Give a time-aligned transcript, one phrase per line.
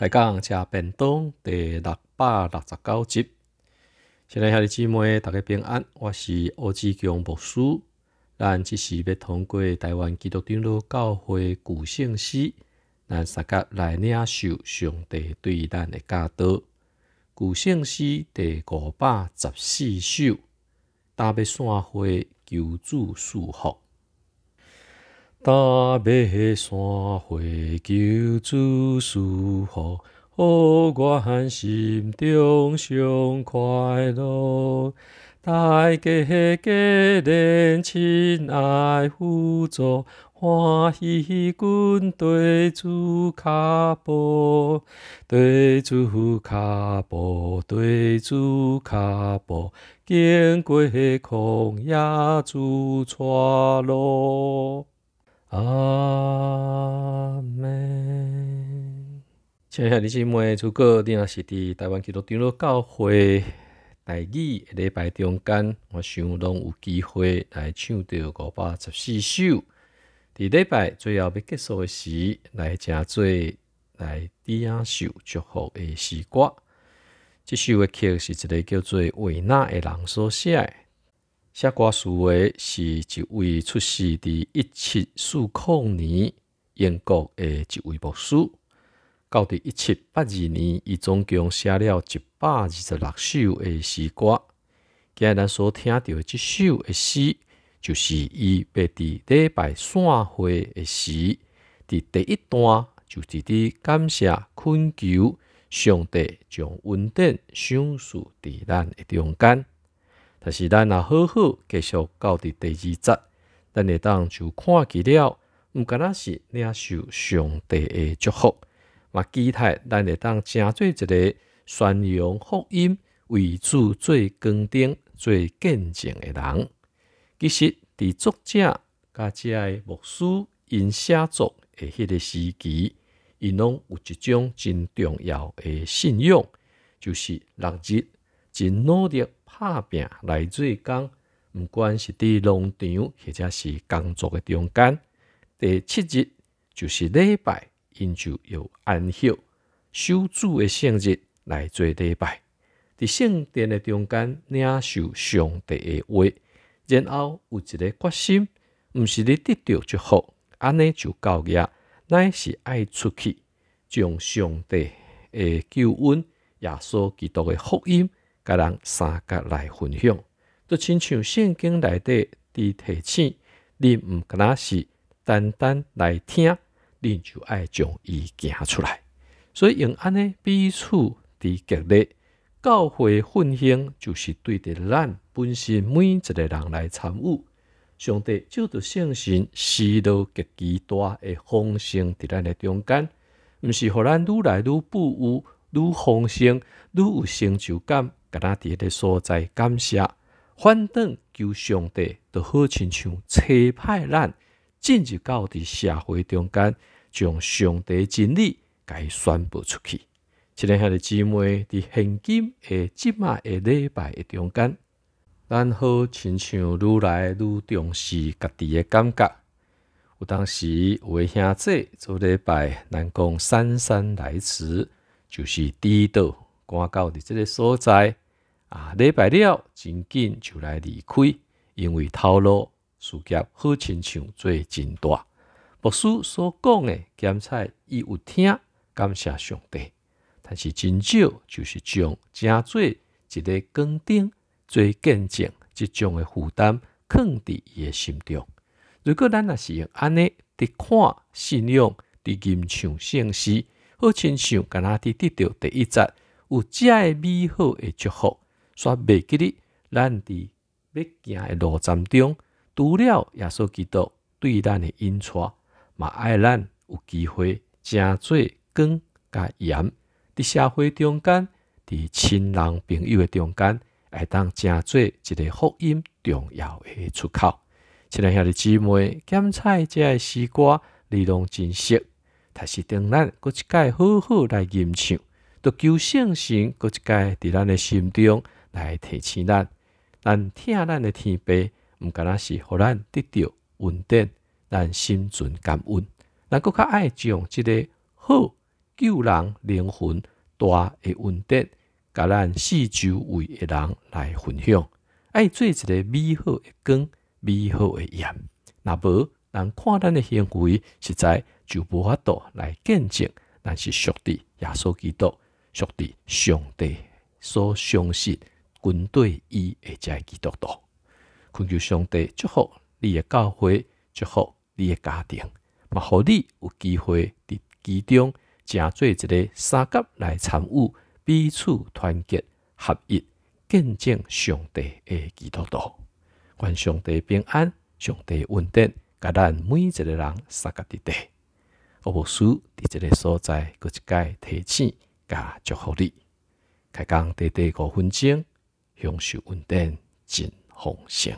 [0.00, 3.32] 开讲食便当第六百六十九集。
[4.30, 5.84] 亲爱兄弟姊妹，大家平安。
[5.92, 7.60] 我是欧志强牧师。
[8.38, 12.50] 咱即时要通过台湾基督长老教会古圣诗，
[13.08, 16.62] 咱三甲来领受上帝对咱的教导。
[17.34, 20.38] 古圣诗第五百十四首，
[21.14, 23.76] 打要散会求主祝福。
[25.42, 25.52] 打
[26.04, 29.98] 要山会求主舒服，
[30.36, 30.44] 好
[30.92, 34.92] 我心中上快乐。
[35.40, 36.70] 大家家
[37.24, 44.82] 人亲爱互助，欢喜滚对主卡步，
[45.26, 49.72] 对主卡步，对主卡步，
[50.04, 54.84] 经过旷野主带路。
[55.50, 59.22] 阿门。
[59.68, 63.42] 亲爱的姊妹，如果你若是伫台湾基督长老教会
[64.04, 69.64] 台语礼拜中间，我想拢有机会来唱到五百十四首。
[70.36, 73.24] 伫礼拜最后要结束的时，来正做
[73.96, 76.54] 来领受祝福的诗歌。
[77.44, 80.72] 这首的曲是一个叫做维纳的人所写。
[81.52, 86.32] 写歌词的是一位出世伫一七四零年
[86.74, 88.36] 英国的一位牧师，
[89.28, 94.40] 到伫一七八二年，伊总共写了一百二十六首的诗歌。
[95.14, 97.36] 今日咱所听到的这首的诗，
[97.80, 101.10] 就是伊要伫礼拜散会的时，
[101.88, 105.36] 伫第一段就是伫感谢恳求
[105.68, 109.66] 上帝将恩典赏赐伫咱的中间。
[110.42, 113.20] 但是，咱若好好继续到伫第二节，
[113.74, 115.38] 咱会当就看见了，
[115.72, 118.56] 毋敢若是领受上帝的祝福，
[119.12, 121.34] 嘛期待咱会当成做一个
[121.66, 126.68] 宣扬福音、为主做光顶、做见证的人。
[127.38, 128.80] 其实，伫作者
[129.12, 130.24] 甲遮个牧师
[130.68, 132.96] 因写作的迄个时期，
[133.38, 136.42] 因拢有一种真重要的信仰，
[136.98, 138.08] 就是六日
[138.50, 139.26] 真努力。
[139.52, 141.10] 拍拼来做工，
[141.52, 144.98] 毋管是伫农场或者是工作的中间，
[145.58, 146.28] 第七日
[146.72, 149.36] 就是礼拜，因就有安息、
[149.92, 152.40] 守主的圣日来做礼拜。
[152.98, 156.32] 伫圣殿的中间领受上帝的话，
[156.86, 158.48] 然后有一个决心，
[158.92, 161.68] 毋是你得到就好，安尼就够业，
[162.08, 163.38] 乃是爱出去，
[163.88, 164.90] 将上帝
[165.32, 166.24] 的救恩、
[166.60, 168.08] 耶稣基督的福音。
[168.44, 170.18] 甲人三角来分享，
[170.66, 173.34] 都亲像圣经内底伫提醒，
[173.76, 174.86] 你毋敢若是
[175.24, 176.56] 单单来听，
[177.00, 179.00] 你就爱将伊行出来。
[179.52, 182.08] 所以用安尼彼此伫激励，
[182.62, 187.44] 教会分享就是对着咱本身每一个人来参与。
[187.98, 193.08] 上帝就着圣神施到极其大诶丰盛伫咱诶中间，
[193.60, 196.58] 毋是互咱愈来愈富有、愈丰盛、
[196.92, 198.10] 愈有成就感。
[198.32, 200.08] 甲咱伫迄个所在感谢，
[200.56, 203.42] 反正求上帝，都好亲像车
[203.74, 204.32] 派咱
[204.78, 206.76] 进入到伫社会中间，
[207.10, 210.02] 将上帝真理甲伊宣布出去。
[210.54, 214.76] 即个兄弟姊妹伫现今诶即卖诶礼拜诶中间，
[215.48, 219.28] 咱好亲像愈来愈重视家己诶感觉。
[220.20, 220.68] 有当时
[221.02, 224.88] 有诶兄弟做礼拜，咱讲姗姗来迟，
[225.30, 226.30] 就是迟到
[226.66, 228.16] 赶到伫即个所在。
[228.68, 228.94] 啊！
[228.96, 231.36] 礼拜了，真紧就来离开，
[231.74, 232.70] 因为头路
[233.00, 235.26] 事业好亲像做真大。
[235.82, 238.56] 牧师所讲的检菜，伊有听，
[238.94, 239.90] 感谢上帝。
[240.40, 242.96] 但是真少，就是将真做一
[243.40, 244.30] 个光顶
[244.68, 248.46] 做见证，即种的负担放伫伊的心中。
[249.02, 251.92] 如果咱若是用安尼伫看信仰，
[252.22, 253.64] 伫吟唱圣诗，
[254.00, 256.10] 好亲像敢若伫得到第一节
[256.48, 256.86] 有遮
[257.16, 258.40] 美好的祝福。
[258.74, 259.58] 煞袂记哩，
[259.92, 260.48] 咱伫
[260.94, 262.34] 要行诶路站中，
[262.74, 265.52] 除了耶稣基督对咱诶引带，
[265.96, 268.38] 嘛爱咱有机会正做
[268.72, 268.98] 光
[269.30, 269.92] 甲盐，
[270.34, 271.46] 伫社会中间，
[271.86, 273.78] 伫亲人朋友诶中间，
[274.10, 277.60] 会当正做一个福音重要诶出口。
[278.08, 280.80] 亲爱兄弟姊妹，检采这个西瓜，
[281.10, 282.06] 内容真实，
[282.60, 285.18] 但是等咱搁一届好好来吟唱，
[285.62, 288.42] 都求圣神搁一届伫咱诶心中。
[288.72, 289.66] 来提醒咱，
[290.22, 291.70] 咱听咱的天父，
[292.00, 294.28] 毋敢若是互咱得到稳定，
[294.68, 296.06] 咱心存感恩，
[296.50, 298.54] 咱搁较爱将即个好
[298.94, 300.20] 救人灵魂
[300.58, 301.64] 大的恩德，
[302.12, 304.86] 甲咱四周围的人来分享，
[305.32, 307.08] 爱做一个美好的光、
[307.40, 308.36] 美好的盐。
[308.82, 313.30] 若无人看咱的行为，实在就无法度来见证，
[313.62, 315.32] 咱是属地耶稣基督、
[315.72, 316.96] 属地上帝
[317.40, 318.36] 所相信
[318.82, 320.68] 军队伊的遮基督徒。
[321.52, 322.68] 恳求上帝祝福
[322.98, 325.48] 你的教会，祝福你的家庭，
[325.90, 328.34] 嘛，互你有机会伫其中，
[328.66, 332.44] 成做一个三甲来参与，彼此团结
[332.74, 333.24] 合一，
[333.68, 335.78] 见证上帝的基督徒。
[336.62, 341.12] 愿上帝平安，上帝稳定，甲咱每一个人三甲伫地。
[342.02, 344.94] 我无需伫即个所在，搁一届提醒，
[345.28, 346.12] 甲祝福你。
[346.92, 348.44] 开工短短五分钟，
[348.96, 351.34] 享受稳定，真丰盛。